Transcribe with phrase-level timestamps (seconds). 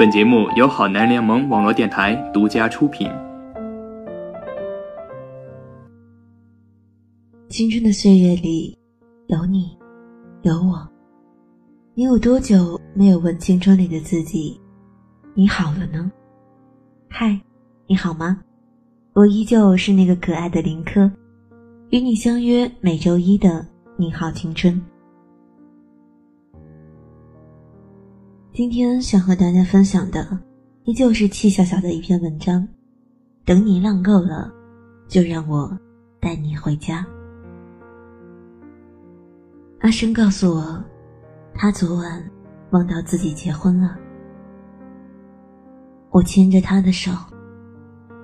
[0.00, 3.06] 本节目由好男联盟网络电台独家出品。
[7.50, 8.74] 青春的岁月里，
[9.26, 9.76] 有你，
[10.40, 10.88] 有我。
[11.92, 14.58] 你有多久没有问青春里的自己
[15.36, 16.10] “你好了呢？”
[17.10, 17.38] 嗨，
[17.86, 18.40] 你好吗？
[19.12, 21.12] 我依旧是那个可爱的林科，
[21.90, 23.50] 与你相约每周一的
[23.98, 24.74] 《你好青春》。
[28.60, 30.38] 今天想和大家分享的，
[30.84, 32.68] 依旧是戚小小的一篇文章。
[33.42, 34.52] 等你浪够了，
[35.08, 35.74] 就让我
[36.20, 37.02] 带你回家。
[39.80, 40.84] 阿生告诉我，
[41.54, 42.22] 他昨晚
[42.68, 43.96] 梦到自己结婚了。
[46.10, 47.10] 我牵着他的手，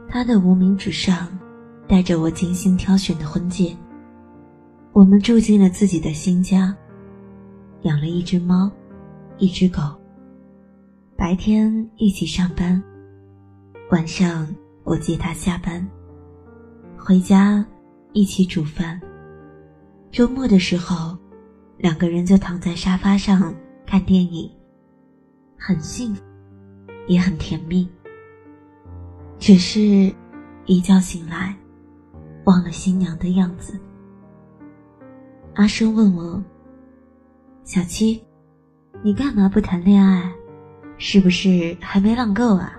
[0.06, 1.26] 他的无名指上
[1.88, 3.74] 戴着我精心挑选的婚戒。
[4.92, 6.76] 我们住进了自己的新家，
[7.84, 8.70] 养了一只猫，
[9.38, 9.80] 一只狗。
[11.16, 12.80] 白天一起上班，
[13.90, 14.46] 晚上
[14.84, 15.84] 我接他下班。
[16.98, 17.64] 回家
[18.12, 19.00] 一起煮饭。
[20.10, 21.16] 周末的时候，
[21.78, 23.54] 两个人就躺在沙发上
[23.86, 24.50] 看电影，
[25.58, 26.22] 很幸福，
[27.08, 27.88] 也很甜蜜。
[29.38, 30.14] 只是，
[30.66, 31.56] 一觉醒来，
[32.44, 33.80] 忘了新娘的样子。
[35.54, 36.44] 阿生问我
[37.64, 38.22] ：“小七，
[39.02, 40.30] 你干嘛不谈恋爱？”
[40.98, 42.72] 是不是还没浪够啊？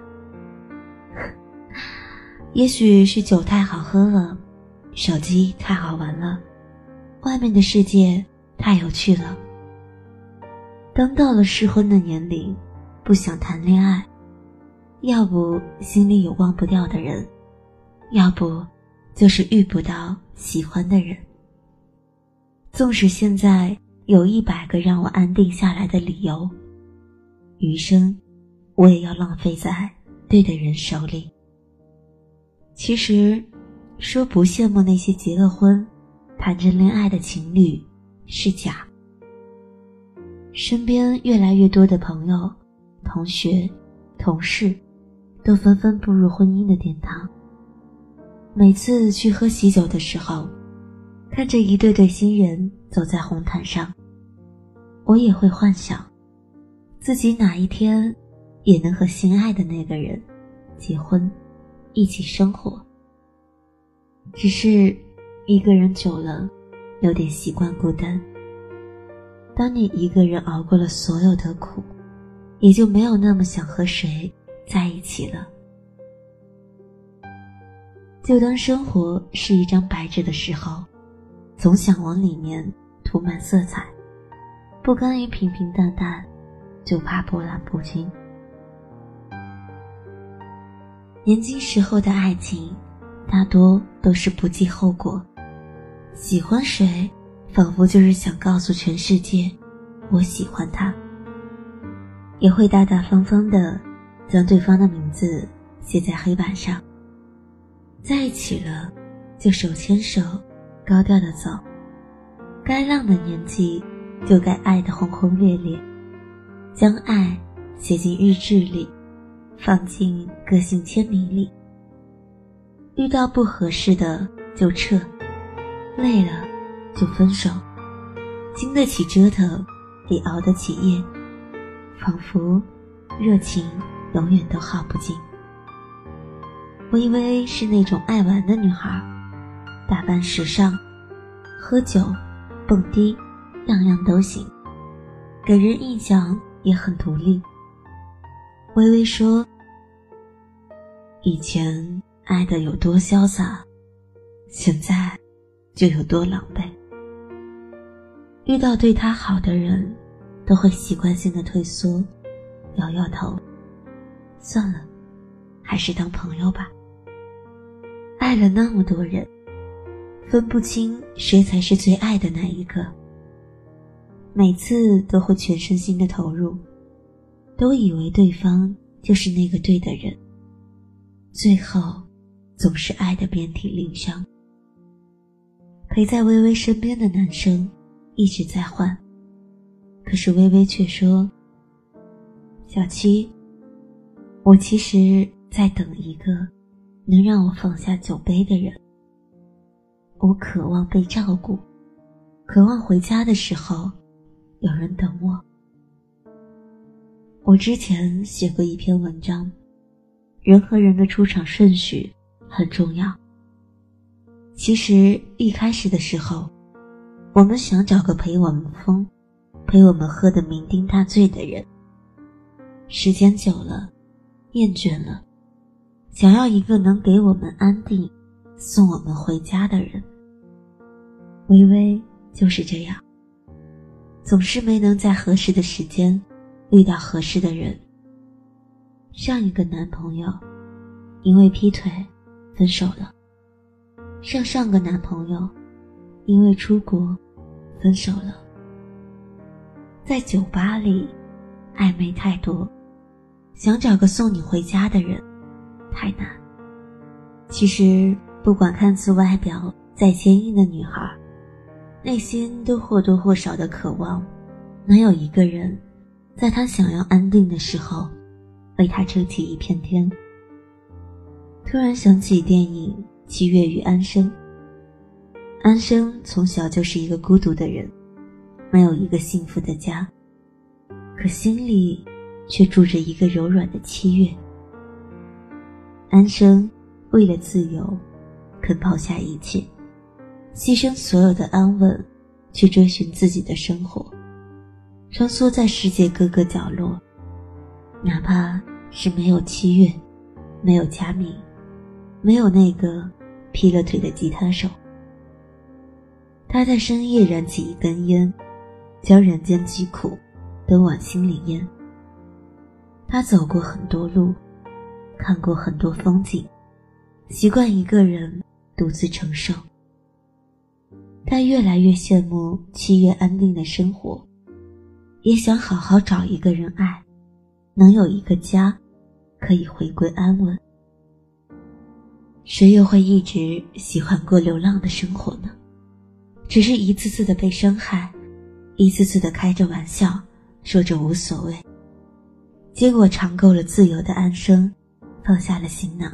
[2.53, 4.37] 也许是酒太好喝了，
[4.93, 6.39] 手机太好玩了，
[7.21, 8.25] 外面的世界
[8.57, 9.37] 太有趣了。
[10.93, 12.55] 刚到了适婚的年龄，
[13.03, 14.03] 不想谈恋爱，
[15.01, 17.27] 要不心里有忘不掉的人，
[18.11, 18.65] 要不
[19.13, 21.15] 就是遇不到喜欢的人。
[22.71, 26.49] 纵使现在有一百个让我安定下来的理由。
[27.59, 28.15] 余生，
[28.75, 29.89] 我也要浪费在
[30.27, 31.29] 对的人手里。
[32.75, 33.43] 其实，
[33.97, 35.85] 说不羡慕那些结了婚、
[36.37, 37.81] 谈着恋爱的情侣
[38.27, 38.87] 是假。
[40.53, 42.51] 身边越来越多的朋友、
[43.03, 43.69] 同学、
[44.17, 44.73] 同事，
[45.43, 47.27] 都纷纷步入婚姻的殿堂。
[48.53, 50.47] 每次去喝喜酒的时候，
[51.31, 53.93] 看着一对对新人走在红毯上，
[55.03, 56.06] 我也会幻想。
[56.99, 58.13] 自己哪一天
[58.63, 60.21] 也能和心爱的那个人
[60.77, 61.29] 结婚，
[61.93, 62.79] 一起生活。
[64.33, 64.95] 只是
[65.45, 66.49] 一个人久了，
[67.01, 68.19] 有点习惯孤单。
[69.55, 71.81] 当你一个人熬过了所有的苦，
[72.59, 74.31] 也就没有那么想和谁
[74.67, 75.47] 在一起了。
[78.21, 80.83] 就当生活是一张白纸的时候，
[81.55, 82.69] 总想往里面
[83.05, 83.85] 涂满色彩，
[84.83, 86.26] 不甘于平平淡淡。
[86.87, 88.09] 就怕波澜不惊。
[91.25, 92.73] 年轻时候的爱情，
[93.29, 95.21] 大多都是不计后果。
[96.13, 97.11] 喜欢谁，
[97.51, 99.51] 仿佛就是想告诉全世界，
[100.09, 100.93] 我喜欢他。
[102.39, 103.77] 也会大大方方的
[104.29, 105.45] 将对方的名字
[105.81, 106.81] 写在黑板上。
[108.01, 108.89] 在一起了，
[109.37, 110.21] 就手牵手，
[110.85, 111.49] 高调的走。
[112.63, 113.83] 该浪的年纪，
[114.25, 115.77] 就该爱的轰轰烈烈。
[116.77, 117.35] 将爱
[117.79, 118.87] 写进日志里，
[119.57, 121.49] 放进个性签名里。
[122.95, 124.95] 遇到不合适的就撤，
[125.97, 126.31] 累了
[126.95, 127.49] 就分手。
[128.53, 129.65] 经得起折腾，
[130.07, 131.03] 也熬得起夜。
[131.97, 132.61] 仿佛
[133.19, 133.65] 热情
[134.13, 135.15] 永远都耗不尽。
[136.91, 139.01] 我以为是那种爱玩的女孩，
[139.89, 140.77] 打扮时尚，
[141.59, 142.01] 喝酒、
[142.67, 143.17] 蹦迪，
[143.65, 144.45] 样样都行，
[145.43, 146.39] 给人印象。
[146.67, 147.41] 也很独立。
[148.75, 149.47] 微微说
[151.23, 153.63] ：“以前爱的有多潇洒，
[154.49, 155.17] 现在
[155.73, 156.69] 就有多狼狈。
[158.43, 159.95] 遇到对他好的人，
[160.45, 162.03] 都会习惯性的退缩，
[162.75, 163.39] 摇摇头，
[164.37, 164.81] 算了，
[165.63, 166.69] 还是当朋友吧。
[168.19, 169.25] 爱了那么多人，
[170.27, 172.85] 分不清谁才是最爱的那一个。”
[174.37, 176.55] 每次都会全身心的投入，
[177.57, 180.15] 都以为对方就是那个对的人，
[181.31, 182.03] 最后
[182.55, 184.23] 总是爱的遍体鳞伤。
[185.89, 187.67] 陪在微微身边的男生
[188.13, 188.95] 一直在换，
[190.05, 191.27] 可是微微却说
[192.69, 193.27] ：“小七，
[194.43, 196.25] 我其实在等一个
[197.07, 198.71] 能让我放下酒杯的人。
[200.19, 201.57] 我渴望被照顾，
[202.45, 203.91] 渴望回家的时候。”
[204.59, 205.39] 有人等我，
[207.43, 209.51] 我之前写过一篇文章，
[210.41, 212.11] 人和人的出场顺序
[212.49, 213.13] 很重要。
[214.55, 216.49] 其实一开始的时候，
[217.33, 219.07] 我们想找个陪我们疯、
[219.67, 221.63] 陪我们喝得酩酊大醉的人。
[222.87, 223.87] 时间久了，
[224.53, 225.23] 厌倦了，
[226.09, 228.09] 想要一个能给我们安定、
[228.55, 230.03] 送我们回家的人。
[231.49, 232.01] 微微
[232.33, 232.95] 就是这样，
[234.27, 236.21] 总是没能在合适的时间。
[236.69, 237.79] 遇到合适的人。
[239.13, 240.27] 上一个男朋友
[241.23, 241.89] 因为劈腿
[242.53, 243.09] 分手了，
[244.21, 245.49] 上上个男朋友
[246.25, 247.17] 因为出国
[247.81, 248.35] 分手了。
[250.03, 251.07] 在酒吧里
[251.77, 252.69] 暧昧太多，
[253.55, 255.23] 想找个送你回家的人
[255.89, 256.27] 太难。
[257.47, 258.13] 其实
[258.43, 261.17] 不管看似外表再坚硬的女孩，
[262.07, 264.25] 内心都或多或少的渴望
[264.85, 265.77] 能有一个人。
[266.37, 268.07] 在他想要安定的时候，
[268.77, 270.09] 为他撑起一片天。
[271.65, 272.95] 突然想起电影
[273.29, 274.23] 《七月与安生》。
[275.63, 277.91] 安生从小就是一个孤独的人，
[278.71, 280.07] 没有一个幸福的家，
[281.17, 282.05] 可心里
[282.47, 284.33] 却住着一个柔软的七月。
[286.09, 286.71] 安生
[287.09, 287.97] 为了自由，
[288.61, 289.61] 肯抛下一切，
[290.57, 292.03] 牺牲所有的安稳，
[292.51, 294.03] 去追寻自己的生活。
[295.11, 296.99] 穿梭在世界各个角落，
[298.03, 298.59] 哪怕
[298.89, 299.93] 是没有七月，
[300.63, 301.31] 没有佳敏，
[302.23, 303.07] 没有那个
[303.51, 304.67] 劈了腿的吉他手。
[306.49, 308.33] 他在深夜燃起一根烟，
[309.03, 310.17] 将人间疾苦
[310.67, 311.65] 都往心里咽。
[313.07, 314.33] 他走过很多路，
[315.19, 316.43] 看过很多风景，
[317.29, 318.41] 习惯一个人
[318.75, 319.53] 独自承受。
[321.29, 324.25] 他越来越羡慕七月安定的生活。
[325.23, 327.03] 也想好好找一个人爱，
[327.73, 328.75] 能有一个家，
[329.37, 330.57] 可以回归安稳。
[332.45, 335.51] 谁又会一直喜欢过流浪的生活呢？
[336.47, 338.09] 只是一次次的被伤害，
[338.77, 340.17] 一次次的开着玩笑，
[340.63, 341.53] 说着无所谓。
[342.73, 344.73] 结果尝够了自由的安生，
[345.25, 346.09] 放下了行囊，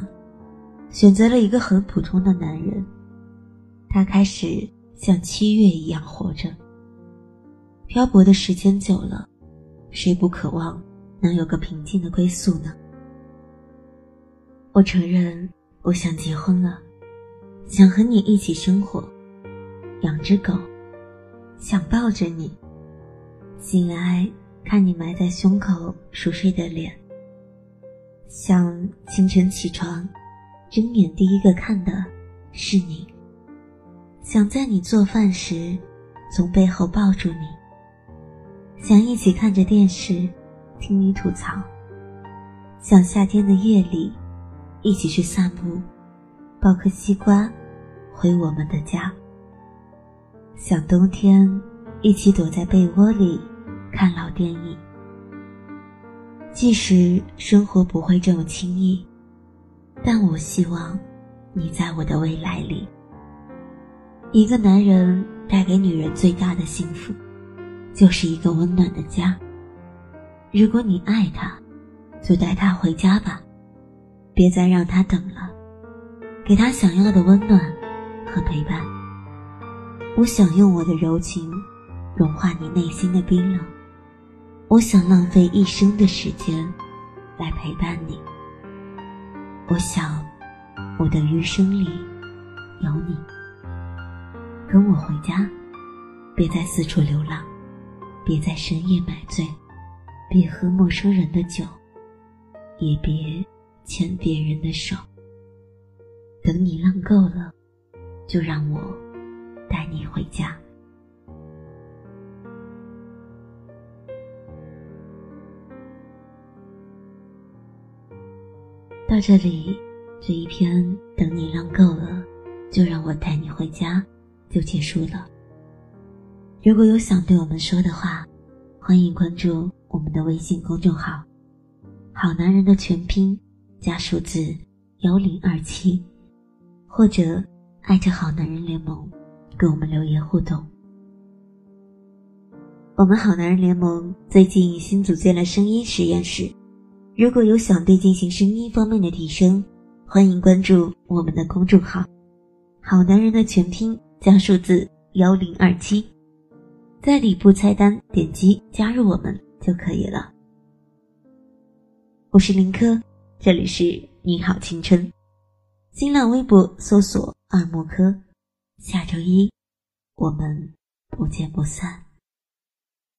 [0.90, 2.84] 选择了一个很普通的男人。
[3.88, 6.48] 他开始像七月一样活着。
[7.86, 9.28] 漂泊的时间久了，
[9.90, 10.82] 谁不渴望
[11.20, 12.74] 能有个平静的归宿呢？
[14.72, 15.48] 我承认，
[15.82, 16.80] 我想结婚了，
[17.66, 19.08] 想和你一起生活，
[20.02, 20.52] 养只狗，
[21.58, 22.50] 想抱着你，
[23.58, 24.28] 醒来
[24.64, 26.92] 看你埋在胸口熟睡的脸，
[28.26, 30.08] 想清晨起床，
[30.70, 32.04] 睁眼第一个看的
[32.50, 33.06] 是你，
[34.24, 35.76] 想在你做饭时，
[36.32, 38.82] 从背后抱住你。
[38.82, 40.26] 想一起看着电视，
[40.80, 41.60] 听你吐槽。
[42.80, 44.10] 想夏天的夜里，
[44.80, 45.78] 一起去散步，
[46.58, 47.52] 抱颗西瓜，
[48.14, 49.12] 回我们的家。
[50.56, 51.46] 想冬天，
[52.00, 53.38] 一起躲在被窝里，
[53.92, 54.76] 看老电影。
[56.50, 59.06] 即使生活不会这么轻易，
[60.02, 60.98] 但我希望，
[61.52, 62.88] 你在我的未来里。
[64.34, 67.14] 一个男人带给女人最大的幸福。
[67.94, 69.38] 就是一个温暖的家。
[70.50, 71.56] 如果你爱他，
[72.20, 73.40] 就带他回家吧，
[74.34, 75.48] 别再让他等了，
[76.44, 77.60] 给他想要的温暖
[78.26, 78.82] 和陪伴。
[80.16, 81.48] 我想用我的柔情
[82.16, 83.60] 融化你内心的冰冷，
[84.66, 86.66] 我想浪费一生的时间
[87.38, 88.18] 来陪伴你。
[89.68, 90.20] 我想
[90.98, 91.84] 我的余生里
[92.80, 93.16] 有你，
[94.74, 95.48] 跟我回家，
[96.34, 97.46] 别再四处流浪。
[98.24, 99.46] 别在深夜买醉，
[100.28, 101.64] 别喝陌生人的酒，
[102.80, 103.14] 也别
[103.84, 104.96] 牵别人的手。
[106.42, 107.52] 等你浪够了，
[108.26, 108.80] 就让我
[109.70, 110.58] 带你回家。
[119.06, 119.78] 到这里，
[120.20, 120.84] 这一篇
[121.16, 122.24] “等你浪够了，
[122.72, 124.04] 就让我带你回家”
[124.54, 125.26] 就结束了。
[126.62, 128.24] 如果有想对我们说的话，
[128.80, 131.20] 欢迎关注我们的微信公众号
[132.14, 133.36] “好男人”的全拼
[133.80, 134.54] 加数字
[135.00, 136.00] 幺零二七，
[136.86, 137.42] 或者
[137.82, 139.10] 爱着好男人联盟，
[139.58, 140.64] 给我们留言互动。
[142.96, 146.48] 我们好男人联盟最近新组建了声音实验室，
[147.16, 149.64] 如果有想对进行声音方面的提升，
[150.06, 152.04] 欢迎关注我们的公众号
[152.80, 156.02] “好男人”的全拼加数字幺零二七。
[157.02, 160.32] 在底部菜单点击加入我们就可以了。
[162.30, 162.98] 我是林科，
[163.38, 163.84] 这里是
[164.22, 165.12] 你好青春。
[165.92, 168.18] 新浪微博搜索“二木科”，
[168.80, 169.52] 下周一
[170.14, 170.72] 我们
[171.10, 172.02] 不见不散。